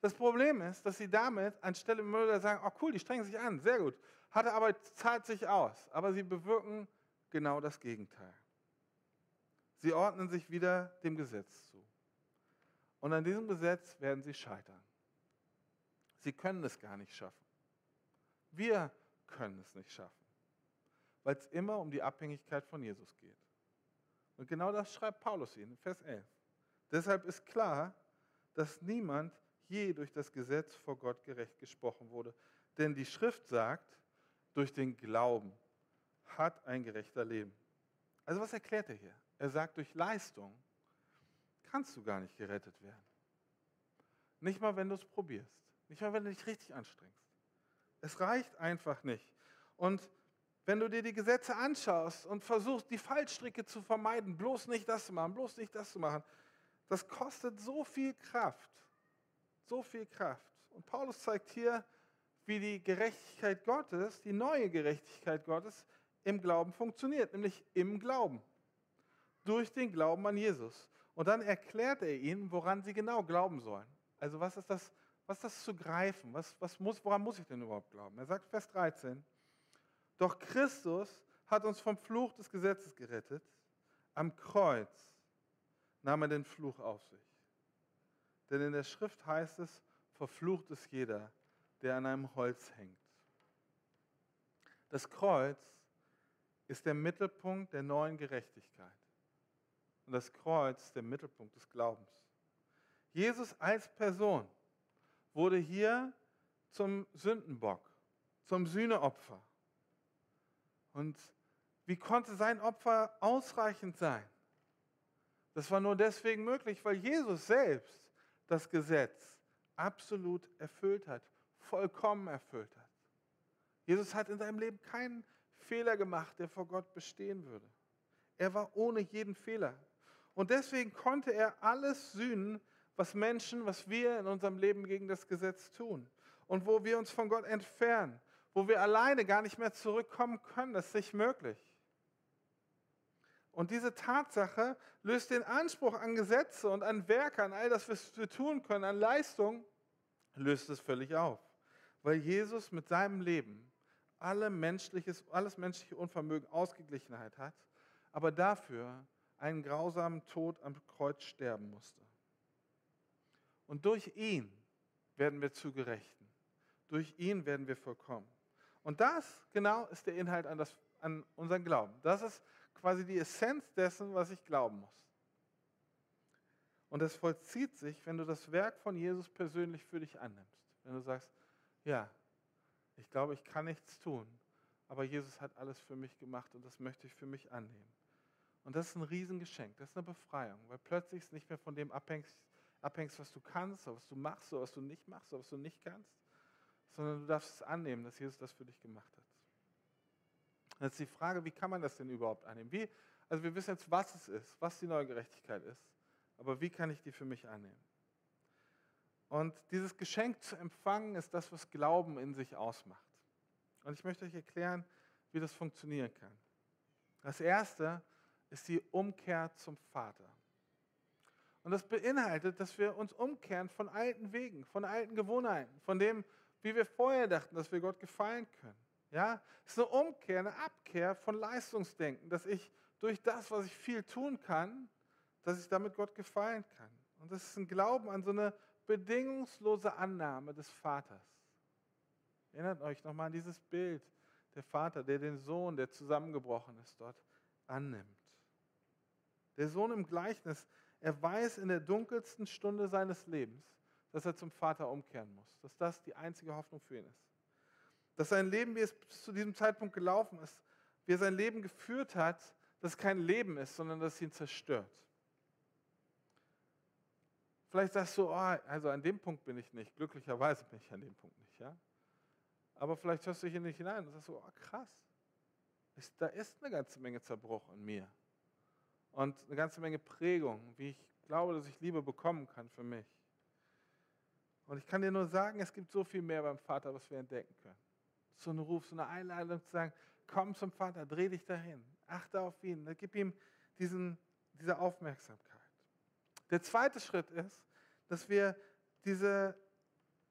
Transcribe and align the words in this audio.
Das 0.00 0.14
Problem 0.14 0.60
ist, 0.60 0.84
dass 0.84 0.98
sie 0.98 1.08
damit 1.08 1.54
anstelle 1.62 2.02
immer 2.02 2.38
sagen, 2.38 2.62
oh 2.64 2.70
cool, 2.80 2.92
die 2.92 3.00
strengen 3.00 3.24
sich 3.24 3.38
an, 3.38 3.58
sehr 3.58 3.78
gut. 3.78 3.98
Harte 4.30 4.52
Arbeit 4.52 4.84
zahlt 4.94 5.26
sich 5.26 5.46
aus. 5.48 5.88
Aber 5.90 6.12
sie 6.12 6.22
bewirken 6.22 6.86
genau 7.30 7.60
das 7.60 7.80
Gegenteil. 7.80 8.34
Sie 9.78 9.92
ordnen 9.92 10.28
sich 10.28 10.50
wieder 10.50 10.86
dem 11.02 11.16
Gesetz 11.16 11.70
zu. 11.70 11.84
Und 13.00 13.12
an 13.12 13.24
diesem 13.24 13.46
Gesetz 13.48 14.00
werden 14.00 14.22
sie 14.22 14.34
scheitern. 14.34 14.82
Sie 16.18 16.32
können 16.32 16.62
es 16.64 16.78
gar 16.78 16.96
nicht 16.96 17.14
schaffen. 17.14 17.46
Wir 18.50 18.90
können 19.26 19.58
es 19.60 19.74
nicht 19.74 19.90
schaffen, 19.90 20.25
weil 21.26 21.34
es 21.34 21.46
immer 21.48 21.80
um 21.80 21.90
die 21.90 22.00
Abhängigkeit 22.00 22.64
von 22.64 22.80
Jesus 22.80 23.18
geht. 23.18 23.36
Und 24.36 24.46
genau 24.46 24.70
das 24.70 24.94
schreibt 24.94 25.18
Paulus 25.18 25.56
in 25.56 25.76
Vers 25.78 26.00
11. 26.02 26.24
Deshalb 26.92 27.24
ist 27.24 27.44
klar, 27.44 27.92
dass 28.54 28.80
niemand 28.80 29.36
je 29.66 29.92
durch 29.92 30.12
das 30.12 30.30
Gesetz 30.30 30.76
vor 30.76 30.96
Gott 30.96 31.24
gerecht 31.24 31.58
gesprochen 31.58 32.08
wurde. 32.10 32.32
Denn 32.78 32.94
die 32.94 33.04
Schrift 33.04 33.44
sagt, 33.48 33.98
durch 34.54 34.72
den 34.72 34.96
Glauben 34.96 35.52
hat 36.26 36.64
ein 36.64 36.84
gerechter 36.84 37.24
Leben. 37.24 37.52
Also 38.24 38.40
was 38.40 38.52
erklärt 38.52 38.88
er 38.88 38.94
hier? 38.94 39.14
Er 39.38 39.50
sagt, 39.50 39.78
durch 39.78 39.92
Leistung 39.94 40.56
kannst 41.64 41.96
du 41.96 42.04
gar 42.04 42.20
nicht 42.20 42.36
gerettet 42.36 42.80
werden. 42.80 43.04
Nicht 44.38 44.60
mal, 44.60 44.76
wenn 44.76 44.88
du 44.88 44.94
es 44.94 45.04
probierst. 45.04 45.60
Nicht 45.88 46.00
mal, 46.00 46.12
wenn 46.12 46.22
du 46.22 46.30
dich 46.30 46.46
richtig 46.46 46.72
anstrengst. 46.72 47.26
Es 48.00 48.20
reicht 48.20 48.56
einfach 48.58 49.02
nicht. 49.02 49.34
Und 49.74 50.08
wenn 50.66 50.80
du 50.80 50.88
dir 50.88 51.02
die 51.02 51.12
Gesetze 51.12 51.54
anschaust 51.54 52.26
und 52.26 52.44
versuchst, 52.44 52.90
die 52.90 52.98
Fallstricke 52.98 53.64
zu 53.64 53.80
vermeiden, 53.80 54.36
bloß 54.36 54.66
nicht 54.66 54.88
das 54.88 55.06
zu 55.06 55.12
machen, 55.12 55.32
bloß 55.32 55.56
nicht 55.56 55.74
das 55.74 55.92
zu 55.92 56.00
machen, 56.00 56.22
das 56.88 57.06
kostet 57.06 57.58
so 57.60 57.84
viel 57.84 58.14
Kraft. 58.14 58.70
So 59.62 59.82
viel 59.82 60.06
Kraft. 60.06 60.44
Und 60.70 60.84
Paulus 60.84 61.20
zeigt 61.20 61.50
hier, 61.50 61.84
wie 62.46 62.58
die 62.58 62.82
Gerechtigkeit 62.82 63.64
Gottes, 63.64 64.20
die 64.22 64.32
neue 64.32 64.68
Gerechtigkeit 64.68 65.44
Gottes 65.44 65.86
im 66.24 66.40
Glauben 66.40 66.72
funktioniert, 66.72 67.32
nämlich 67.32 67.64
im 67.74 67.98
Glauben. 67.98 68.42
Durch 69.44 69.72
den 69.72 69.92
Glauben 69.92 70.26
an 70.26 70.36
Jesus. 70.36 70.88
Und 71.14 71.28
dann 71.28 71.42
erklärt 71.42 72.02
er 72.02 72.14
ihnen, 72.14 72.50
woran 72.50 72.82
sie 72.82 72.92
genau 72.92 73.22
glauben 73.22 73.60
sollen. 73.60 73.86
Also 74.18 74.38
was 74.40 74.56
ist 74.56 74.68
das, 74.68 74.92
was 75.26 75.38
ist 75.38 75.44
das 75.44 75.64
zu 75.64 75.74
greifen? 75.74 76.32
Was, 76.32 76.54
was 76.60 76.78
muss, 76.80 77.04
woran 77.04 77.22
muss 77.22 77.38
ich 77.38 77.46
denn 77.46 77.62
überhaupt 77.62 77.90
glauben? 77.90 78.18
Er 78.18 78.26
sagt 78.26 78.48
Vers 78.48 78.68
13, 78.68 79.24
doch 80.18 80.38
Christus 80.38 81.22
hat 81.46 81.64
uns 81.64 81.80
vom 81.80 81.96
Fluch 81.96 82.32
des 82.34 82.50
Gesetzes 82.50 82.94
gerettet. 82.94 83.42
Am 84.14 84.34
Kreuz 84.34 85.12
nahm 86.02 86.22
er 86.22 86.28
den 86.28 86.44
Fluch 86.44 86.78
auf 86.80 87.04
sich. 87.06 87.36
Denn 88.50 88.60
in 88.60 88.72
der 88.72 88.84
Schrift 88.84 89.24
heißt 89.26 89.58
es, 89.58 89.84
verflucht 90.12 90.70
ist 90.70 90.90
jeder, 90.92 91.32
der 91.82 91.96
an 91.96 92.06
einem 92.06 92.34
Holz 92.34 92.72
hängt. 92.76 92.98
Das 94.88 95.08
Kreuz 95.10 95.58
ist 96.68 96.86
der 96.86 96.94
Mittelpunkt 96.94 97.72
der 97.72 97.82
neuen 97.82 98.16
Gerechtigkeit. 98.16 98.96
Und 100.06 100.12
das 100.12 100.32
Kreuz 100.32 100.82
ist 100.84 100.96
der 100.96 101.02
Mittelpunkt 101.02 101.54
des 101.56 101.68
Glaubens. 101.68 102.08
Jesus 103.12 103.58
als 103.60 103.88
Person 103.94 104.48
wurde 105.34 105.58
hier 105.58 106.12
zum 106.70 107.06
Sündenbock, 107.12 107.90
zum 108.44 108.66
Sühneopfer. 108.66 109.44
Und 110.96 111.18
wie 111.84 111.98
konnte 111.98 112.34
sein 112.36 112.58
Opfer 112.58 113.14
ausreichend 113.20 113.98
sein? 113.98 114.24
Das 115.52 115.70
war 115.70 115.78
nur 115.78 115.94
deswegen 115.94 116.42
möglich, 116.42 116.82
weil 116.86 116.96
Jesus 116.96 117.46
selbst 117.46 118.00
das 118.46 118.70
Gesetz 118.70 119.38
absolut 119.74 120.48
erfüllt 120.58 121.06
hat, 121.06 121.22
vollkommen 121.58 122.28
erfüllt 122.28 122.74
hat. 122.78 122.88
Jesus 123.84 124.14
hat 124.14 124.30
in 124.30 124.38
seinem 124.38 124.58
Leben 124.58 124.80
keinen 124.80 125.22
Fehler 125.58 125.98
gemacht, 125.98 126.38
der 126.38 126.48
vor 126.48 126.66
Gott 126.66 126.94
bestehen 126.94 127.44
würde. 127.44 127.70
Er 128.38 128.54
war 128.54 128.74
ohne 128.74 129.00
jeden 129.00 129.34
Fehler. 129.34 129.78
Und 130.32 130.50
deswegen 130.50 130.94
konnte 130.94 131.34
er 131.34 131.62
alles 131.62 132.12
sühnen, 132.12 132.58
was 132.96 133.12
Menschen, 133.12 133.66
was 133.66 133.86
wir 133.90 134.18
in 134.18 134.26
unserem 134.26 134.56
Leben 134.56 134.86
gegen 134.86 135.08
das 135.08 135.28
Gesetz 135.28 135.70
tun. 135.72 136.08
Und 136.46 136.64
wo 136.64 136.84
wir 136.84 136.96
uns 136.96 137.10
von 137.10 137.28
Gott 137.28 137.44
entfernen, 137.44 138.18
wo 138.56 138.66
wir 138.68 138.80
alleine 138.80 139.26
gar 139.26 139.42
nicht 139.42 139.58
mehr 139.58 139.74
zurückkommen 139.74 140.40
können, 140.40 140.72
das 140.72 140.86
ist 140.86 140.94
nicht 140.94 141.12
möglich. 141.12 141.58
Und 143.52 143.70
diese 143.70 143.94
Tatsache 143.94 144.78
löst 145.02 145.30
den 145.30 145.42
Anspruch 145.42 145.92
an 145.92 146.14
Gesetze 146.14 146.70
und 146.70 146.82
an 146.82 147.06
Werke, 147.06 147.42
an 147.42 147.52
all 147.52 147.68
das, 147.68 147.86
was 147.86 148.16
wir 148.16 148.30
tun 148.30 148.62
können, 148.62 148.84
an 148.84 148.98
Leistung, 148.98 149.62
löst 150.36 150.70
es 150.70 150.80
völlig 150.80 151.14
auf. 151.14 151.38
Weil 152.02 152.16
Jesus 152.16 152.72
mit 152.72 152.88
seinem 152.88 153.20
Leben 153.20 153.70
alle 154.18 154.48
menschliches, 154.48 155.28
alles 155.32 155.58
menschliche 155.58 155.96
Unvermögen 155.96 156.48
Ausgeglichenheit 156.48 157.36
hat, 157.36 157.54
aber 158.10 158.32
dafür 158.32 159.06
einen 159.36 159.62
grausamen 159.62 160.24
Tod 160.24 160.62
am 160.62 160.82
Kreuz 160.86 161.22
sterben 161.24 161.68
musste. 161.68 162.00
Und 163.66 163.84
durch 163.84 164.16
ihn 164.16 164.50
werden 165.16 165.42
wir 165.42 165.52
zu 165.52 165.74
Gerechten. 165.74 166.26
Durch 166.88 167.12
ihn 167.18 167.44
werden 167.44 167.66
wir 167.68 167.76
vollkommen. 167.76 168.26
Und 168.86 169.00
das 169.00 169.44
genau 169.50 169.86
ist 169.86 170.06
der 170.06 170.14
Inhalt 170.14 170.46
an, 170.46 170.58
das, 170.58 170.76
an 171.00 171.24
unseren 171.34 171.64
Glauben. 171.64 171.92
Das 172.02 172.22
ist 172.22 172.40
quasi 172.72 173.04
die 173.04 173.18
Essenz 173.18 173.72
dessen, 173.72 174.14
was 174.14 174.30
ich 174.30 174.40
glauben 174.44 174.78
muss. 174.78 175.04
Und 176.88 177.00
das 177.00 177.16
vollzieht 177.16 177.76
sich, 177.76 178.06
wenn 178.06 178.16
du 178.16 178.24
das 178.24 178.52
Werk 178.52 178.78
von 178.78 178.96
Jesus 178.96 179.28
persönlich 179.28 179.84
für 179.84 179.98
dich 179.98 180.20
annimmst. 180.20 180.70
Wenn 180.84 180.92
du 180.92 181.00
sagst, 181.00 181.28
ja, 181.82 182.08
ich 182.94 183.10
glaube, 183.10 183.34
ich 183.34 183.42
kann 183.42 183.64
nichts 183.64 183.98
tun, 183.98 184.24
aber 184.86 185.02
Jesus 185.02 185.40
hat 185.40 185.56
alles 185.56 185.80
für 185.80 185.96
mich 185.96 186.16
gemacht 186.18 186.54
und 186.54 186.64
das 186.64 186.78
möchte 186.78 187.08
ich 187.08 187.14
für 187.16 187.26
mich 187.26 187.50
annehmen. 187.50 187.92
Und 188.62 188.76
das 188.76 188.90
ist 188.90 188.94
ein 188.94 189.02
Riesengeschenk, 189.02 189.76
das 189.78 189.90
ist 189.90 189.96
eine 189.96 190.04
Befreiung, 190.04 190.60
weil 190.68 190.78
plötzlich 190.78 191.24
es 191.24 191.32
nicht 191.32 191.48
mehr 191.48 191.58
von 191.58 191.74
dem 191.74 191.90
abhängst, 191.90 192.38
abhängst, 192.82 193.18
was 193.18 193.32
du 193.32 193.40
kannst, 193.40 193.88
was 193.88 194.06
du 194.06 194.14
machst, 194.14 194.52
was 194.52 194.70
du 194.70 194.80
nicht 194.80 195.08
machst, 195.08 195.32
was 195.32 195.48
du 195.48 195.56
nicht 195.56 195.82
kannst, 195.82 196.14
sondern 196.96 197.20
du 197.20 197.26
darfst 197.26 197.54
es 197.54 197.62
annehmen, 197.62 198.04
dass 198.04 198.18
Jesus 198.18 198.38
das 198.38 198.52
für 198.52 198.64
dich 198.64 198.80
gemacht 198.80 199.14
hat. 199.16 199.24
Jetzt 200.80 200.92
ist 200.92 201.00
die 201.00 201.14
Frage, 201.14 201.44
wie 201.44 201.50
kann 201.50 201.70
man 201.70 201.80
das 201.80 201.96
denn 201.96 202.08
überhaupt 202.10 202.44
annehmen? 202.44 202.72
Wie, 202.72 202.88
also 203.28 203.44
wir 203.44 203.54
wissen 203.54 203.70
jetzt, 203.70 203.90
was 203.90 204.14
es 204.14 204.28
ist, 204.28 204.60
was 204.60 204.78
die 204.78 204.86
neue 204.86 205.06
Gerechtigkeit 205.06 205.62
ist, 205.64 205.86
aber 206.38 206.60
wie 206.60 206.70
kann 206.70 206.90
ich 206.90 207.00
die 207.00 207.12
für 207.12 207.24
mich 207.24 207.48
annehmen? 207.48 207.84
Und 209.28 209.60
dieses 209.70 209.96
Geschenk 209.96 210.40
zu 210.42 210.56
empfangen 210.56 211.16
ist 211.16 211.32
das, 211.34 211.50
was 211.52 211.68
Glauben 211.70 212.18
in 212.18 212.34
sich 212.34 212.56
ausmacht. 212.56 213.06
Und 213.84 213.94
ich 213.94 214.04
möchte 214.04 214.24
euch 214.24 214.34
erklären, 214.34 214.84
wie 215.32 215.40
das 215.40 215.52
funktionieren 215.52 216.12
kann. 216.14 216.32
Das 217.22 217.40
erste 217.40 218.02
ist 218.50 218.68
die 218.68 218.80
Umkehr 218.92 219.52
zum 219.56 219.76
Vater. 219.76 220.30
Und 221.64 221.72
das 221.72 221.82
beinhaltet, 221.82 222.60
dass 222.60 222.78
wir 222.78 222.96
uns 222.96 223.12
umkehren 223.12 223.68
von 223.68 223.88
alten 223.88 224.32
Wegen, 224.32 224.64
von 224.64 224.84
alten 224.84 225.16
Gewohnheiten, 225.16 225.80
von 225.80 225.98
dem, 225.98 226.24
wie 226.66 226.74
wir 226.74 226.84
vorher 226.84 227.28
dachten, 227.28 227.54
dass 227.54 227.70
wir 227.70 227.80
Gott 227.80 228.00
gefallen 228.00 228.50
können. 228.60 228.76
Ja, 229.12 229.40
es 229.64 229.72
ist 229.72 229.78
eine 229.78 229.86
Umkehr, 229.86 230.40
eine 230.40 230.56
Abkehr 230.56 231.14
von 231.14 231.38
Leistungsdenken, 231.38 232.28
dass 232.28 232.44
ich 232.44 232.72
durch 232.98 233.22
das, 233.22 233.52
was 233.52 233.66
ich 233.66 233.76
viel 233.76 234.02
tun 234.02 234.40
kann, 234.40 234.88
dass 235.44 235.60
ich 235.60 235.68
damit 235.68 235.94
Gott 235.94 236.12
gefallen 236.16 236.64
kann. 236.76 236.90
Und 237.18 237.30
das 237.30 237.44
ist 237.44 237.56
ein 237.56 237.68
Glauben 237.68 238.10
an 238.10 238.24
so 238.24 238.30
eine 238.30 238.52
bedingungslose 238.86 239.94
Annahme 239.94 240.52
des 240.52 240.68
Vaters. 240.68 241.22
Erinnert 242.50 242.82
euch 242.82 243.04
nochmal 243.04 243.26
an 243.26 243.32
dieses 243.32 243.60
Bild, 243.60 244.02
der 244.56 244.64
Vater, 244.64 245.04
der 245.04 245.20
den 245.20 245.38
Sohn, 245.38 245.76
der 245.76 245.92
zusammengebrochen 245.92 246.76
ist, 246.78 247.00
dort 247.00 247.22
annimmt. 247.68 248.18
Der 249.56 249.68
Sohn 249.68 249.92
im 249.92 250.04
Gleichnis 250.04 250.66
er 251.00 251.22
weiß 251.22 251.58
in 251.58 251.68
der 251.68 251.80
dunkelsten 251.80 252.46
Stunde 252.46 252.88
seines 252.88 253.26
Lebens, 253.26 253.64
dass 254.16 254.24
er 254.24 254.34
zum 254.34 254.50
Vater 254.50 254.88
umkehren 254.88 255.30
muss, 255.34 255.58
dass 255.60 255.76
das 255.76 256.02
die 256.02 256.14
einzige 256.16 256.56
Hoffnung 256.56 256.80
für 256.80 256.96
ihn 256.96 257.04
ist. 257.04 257.22
Dass 258.14 258.30
sein 258.30 258.50
Leben, 258.50 258.74
wie 258.74 258.80
es 258.80 258.94
bis 258.94 259.24
zu 259.24 259.30
diesem 259.30 259.54
Zeitpunkt 259.54 259.92
gelaufen 259.92 260.38
ist, 260.38 260.58
wie 261.04 261.12
er 261.12 261.18
sein 261.18 261.34
Leben 261.34 261.60
geführt 261.60 262.14
hat, 262.14 262.40
dass 262.80 262.96
kein 262.96 263.20
Leben 263.20 263.58
ist, 263.58 263.76
sondern 263.76 264.00
dass 264.00 264.14
es 264.14 264.22
ihn 264.22 264.32
zerstört. 264.32 264.90
Vielleicht 267.68 267.92
sagst 267.92 268.16
du, 268.16 268.30
oh, 268.30 268.32
also 268.32 268.88
an 268.88 269.02
dem 269.02 269.18
Punkt 269.18 269.44
bin 269.44 269.58
ich 269.58 269.70
nicht, 269.74 269.94
glücklicherweise 269.96 270.64
bin 270.64 270.78
ich 270.78 270.90
an 270.90 271.02
dem 271.02 271.14
Punkt 271.16 271.38
nicht. 271.38 271.60
Ja? 271.60 271.76
Aber 272.76 272.96
vielleicht 272.96 273.26
hörst 273.26 273.42
du 273.42 273.48
hier 273.48 273.60
nicht 273.60 273.76
hinein 273.76 274.06
und 274.06 274.12
sagst 274.12 274.28
so, 274.28 274.38
oh, 274.38 274.50
krass, 274.54 274.88
ich, 275.94 276.10
da 276.16 276.28
ist 276.28 276.56
eine 276.62 276.70
ganze 276.70 276.98
Menge 277.00 277.20
Zerbruch 277.20 277.68
in 277.74 277.84
mir. 277.84 278.10
Und 279.12 279.38
eine 279.46 279.56
ganze 279.56 279.82
Menge 279.82 279.98
Prägung, 279.98 280.72
wie 280.78 280.88
ich 280.88 281.22
glaube, 281.26 281.52
dass 281.52 281.68
ich 281.68 281.78
Liebe 281.80 282.02
bekommen 282.02 282.46
kann 282.46 282.70
für 282.70 282.82
mich. 282.82 283.04
Und 284.66 284.78
ich 284.78 284.86
kann 284.86 285.00
dir 285.00 285.10
nur 285.10 285.26
sagen, 285.26 285.60
es 285.60 285.72
gibt 285.72 285.90
so 285.90 286.04
viel 286.04 286.22
mehr 286.22 286.42
beim 286.42 286.58
Vater, 286.58 286.92
was 286.92 287.08
wir 287.10 287.18
entdecken 287.18 287.54
können. 287.62 287.78
So 288.36 288.50
ein 288.50 288.58
Ruf, 288.58 288.86
so 288.86 288.94
eine 288.94 289.06
Einladung 289.06 289.62
zu 289.62 289.70
sagen, 289.70 289.92
komm 290.26 290.54
zum 290.54 290.70
Vater, 290.70 291.06
dreh 291.06 291.28
dich 291.28 291.44
dahin, 291.44 291.84
achte 292.06 292.40
auf 292.40 292.62
ihn, 292.62 292.84
gib 292.98 293.14
ihm 293.14 293.32
diesen, 293.78 294.18
diese 294.54 294.78
Aufmerksamkeit. 294.78 295.60
Der 296.50 296.62
zweite 296.62 297.00
Schritt 297.00 297.30
ist, 297.30 297.64
dass 298.08 298.28
wir, 298.28 298.56
diese, 299.04 299.56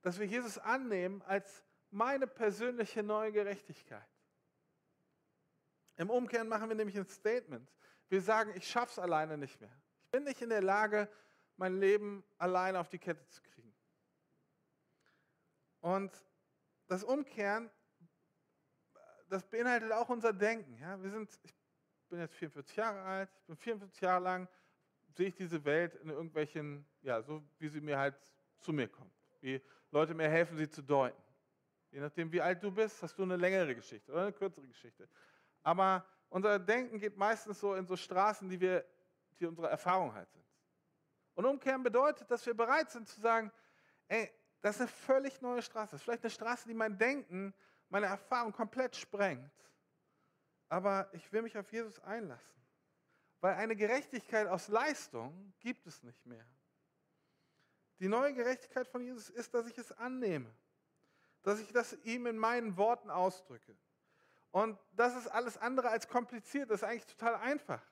dass 0.02 0.20
wir 0.20 0.26
Jesus 0.26 0.58
annehmen 0.58 1.22
als 1.24 1.64
meine 1.92 2.28
persönliche 2.28 3.04
neue 3.04 3.32
Gerechtigkeit. 3.32 4.08
Im 5.98 6.10
Umkehren 6.10 6.48
machen 6.48 6.68
wir 6.68 6.76
nämlich 6.76 6.98
ein 6.98 7.08
Statement. 7.08 7.72
Wir 8.10 8.22
sagen, 8.22 8.52
ich 8.56 8.68
schaffe 8.68 8.92
es 8.92 9.00
alleine 9.00 9.38
nicht 9.38 9.60
mehr. 9.62 9.72
Ich 10.04 10.12
bin 10.12 10.24
nicht 10.24 10.42
in 10.42 10.50
der 10.50 10.62
Lage, 10.62 11.10
mein 11.58 11.80
Leben 11.80 12.24
alleine 12.38 12.80
auf 12.80 12.90
die 12.90 13.00
Kette 13.00 13.26
zu 13.28 13.42
kriegen. 13.42 13.65
Und 15.86 16.12
das 16.88 17.04
Umkehren, 17.04 17.70
das 19.30 19.46
beinhaltet 19.46 19.92
auch 19.92 20.10
unser 20.10 20.34
Denken. 20.34 20.80
Ja? 20.80 21.00
Wir 21.04 21.12
sind, 21.12 21.30
ich 21.44 21.54
bin 22.10 22.20
jetzt 22.20 22.34
44 22.34 22.76
Jahre 22.76 23.04
alt, 23.04 23.30
ich 23.42 23.46
bin 23.46 23.56
44 23.56 24.02
Jahre 24.02 24.24
lang, 24.24 24.48
sehe 25.12 25.28
ich 25.28 25.36
diese 25.36 25.64
Welt 25.64 25.94
in 25.94 26.10
irgendwelchen, 26.10 26.88
ja, 27.04 27.22
so 27.22 27.44
wie 27.60 27.68
sie 27.68 27.82
mir 27.82 28.00
halt 28.00 28.16
zu 28.58 28.74
mir 28.74 28.88
kommt. 28.88 29.14
Wie 29.42 29.62
Leute 29.92 30.16
mir 30.16 30.28
helfen, 30.28 30.58
sie 30.58 30.68
zu 30.68 30.82
deuten. 30.82 31.22
Je 31.92 32.00
nachdem, 32.00 32.32
wie 32.32 32.42
alt 32.42 32.64
du 32.64 32.72
bist, 32.72 33.04
hast 33.04 33.16
du 33.20 33.22
eine 33.22 33.38
längere 33.38 33.76
Geschichte 33.76 34.12
oder 34.12 34.24
eine 34.24 34.34
kürzere 34.34 34.66
Geschichte. 34.66 35.08
Aber 35.62 36.04
unser 36.30 36.58
Denken 36.58 36.98
geht 36.98 37.16
meistens 37.16 37.60
so 37.60 37.76
in 37.76 37.86
so 37.86 37.96
Straßen, 37.96 38.50
die, 38.50 38.60
wir, 38.60 38.84
die 39.40 39.46
unsere 39.46 39.70
Erfahrung 39.70 40.16
halt 40.16 40.32
sind. 40.32 40.48
Und 41.36 41.46
umkehren 41.46 41.84
bedeutet, 41.84 42.32
dass 42.32 42.44
wir 42.44 42.56
bereit 42.56 42.90
sind 42.90 43.08
zu 43.08 43.22
sagen, 43.22 43.52
ey, 44.08 44.32
das 44.66 44.78
ist 44.78 44.82
eine 44.82 44.90
völlig 44.90 45.42
neue 45.44 45.62
Straße. 45.62 45.92
Das 45.92 46.02
ist 46.02 46.06
vielleicht 46.06 46.24
eine 46.24 46.32
Straße, 46.32 46.68
die 46.68 46.74
mein 46.74 46.98
Denken, 46.98 47.54
meine 47.88 48.08
Erfahrung 48.08 48.52
komplett 48.52 48.96
sprengt. 48.96 49.54
Aber 50.70 51.08
ich 51.14 51.32
will 51.32 51.44
mich 51.44 51.56
auf 51.56 51.72
Jesus 51.72 52.00
einlassen. 52.00 52.60
Weil 53.42 53.54
eine 53.58 53.76
Gerechtigkeit 53.76 54.48
aus 54.48 54.68
Leistung 54.68 55.54
gibt 55.60 55.86
es 55.86 56.02
nicht 56.02 56.26
mehr. 56.26 56.48
Die 58.00 58.08
neue 58.08 58.34
Gerechtigkeit 58.34 58.88
von 58.88 59.04
Jesus 59.04 59.30
ist, 59.30 59.54
dass 59.54 59.68
ich 59.68 59.78
es 59.78 59.92
annehme. 59.92 60.52
Dass 61.44 61.60
ich 61.60 61.72
das 61.72 61.94
ihm 62.04 62.26
in 62.26 62.40
meinen 62.40 62.76
Worten 62.76 63.12
ausdrücke. 63.12 63.78
Und 64.50 64.80
das 64.94 65.16
ist 65.16 65.28
alles 65.28 65.58
andere 65.58 65.90
als 65.90 66.08
kompliziert, 66.08 66.72
das 66.72 66.82
ist 66.82 66.88
eigentlich 66.88 67.06
total 67.06 67.36
einfach. 67.36 67.84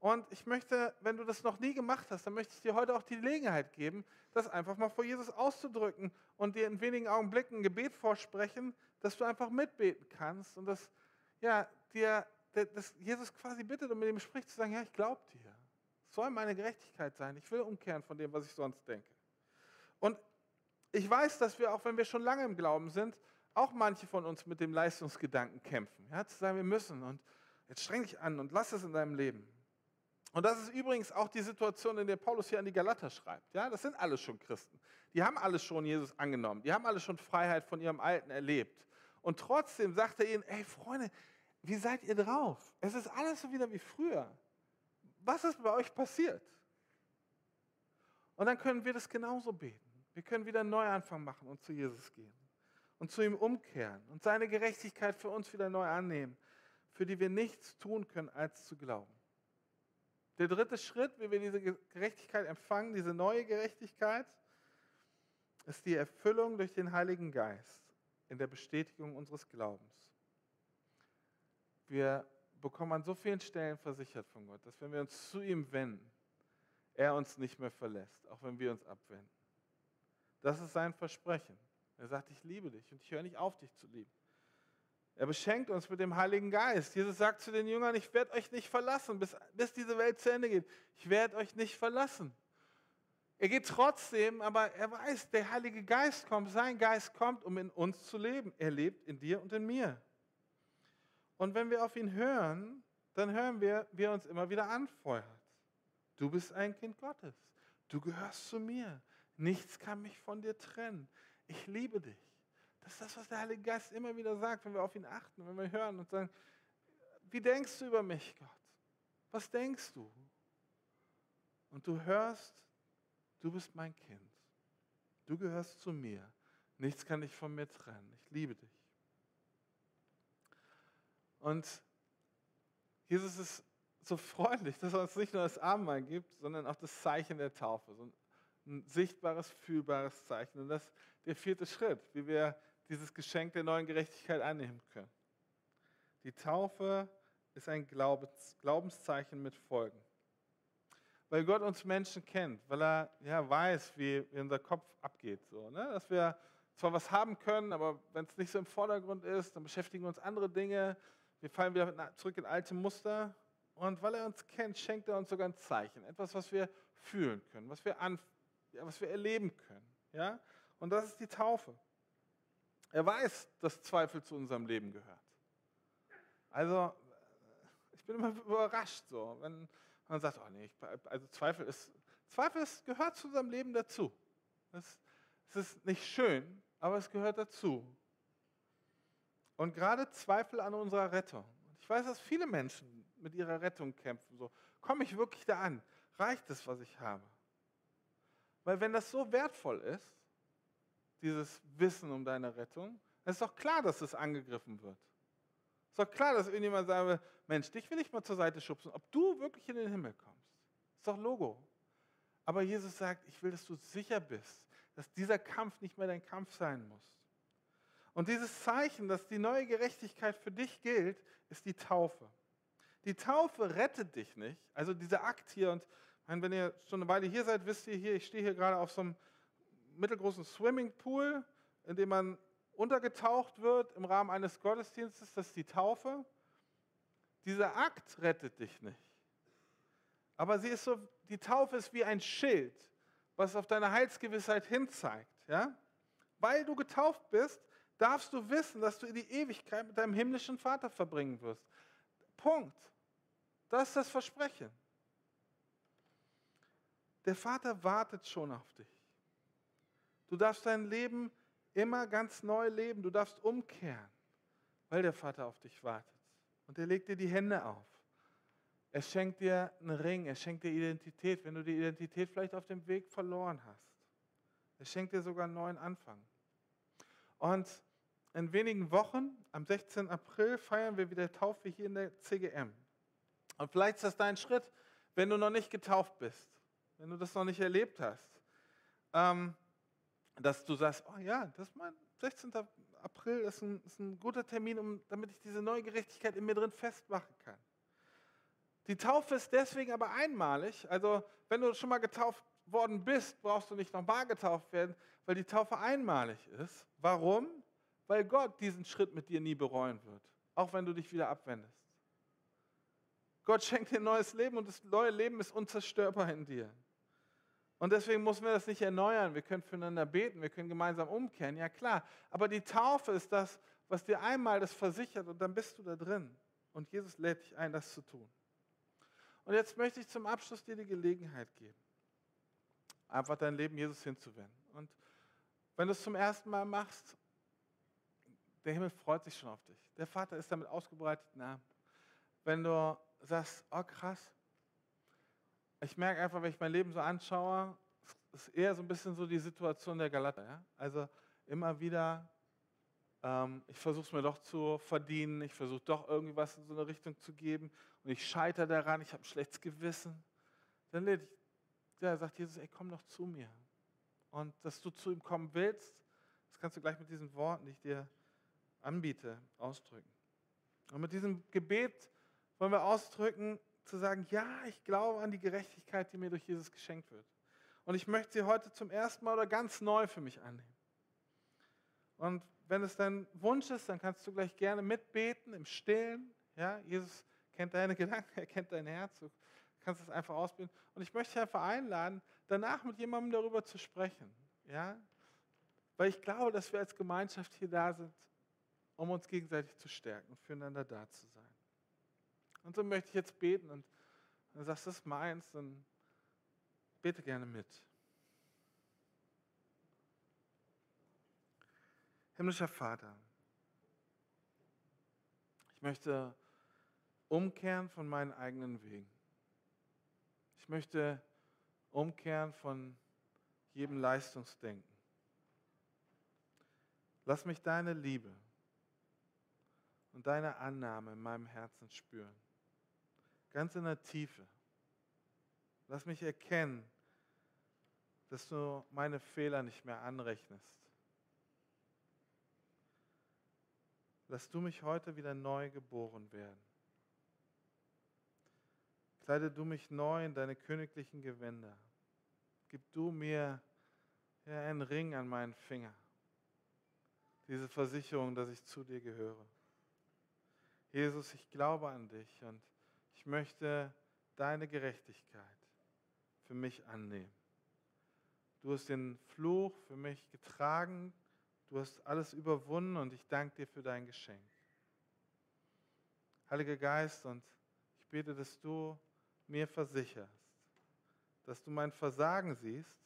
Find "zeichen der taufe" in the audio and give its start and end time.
137.02-137.94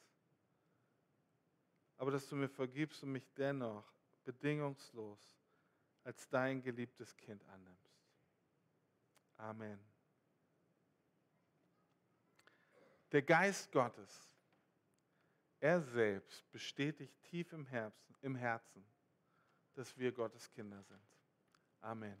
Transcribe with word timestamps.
aber 1.97 2.11
dass 2.11 2.29
du 2.29 2.35
mir 2.35 2.49
vergibst 2.49 3.01
und 3.01 3.11
mich 3.11 3.27
dennoch 3.33 3.91
bedingungslos 4.23 5.39
als 6.03 6.29
dein 6.29 6.61
geliebtes 6.61 7.17
Kind 7.17 7.43
annimmst. 7.49 7.97
Amen. 9.37 9.92
Der 13.13 13.21
Geist 13.21 13.71
Gottes, 13.71 14.35
er 15.59 15.79
selbst 15.81 16.51
bestätigt 16.51 17.13
tief 17.23 17.53
im 17.53 17.67
Herzen, 17.67 18.15
im 18.21 18.35
Herzen, 18.35 18.83
dass 19.75 19.95
wir 19.97 20.11
Gottes 20.11 20.49
Kinder 20.49 20.81
sind. 20.81 20.99
Amen. 21.79 22.19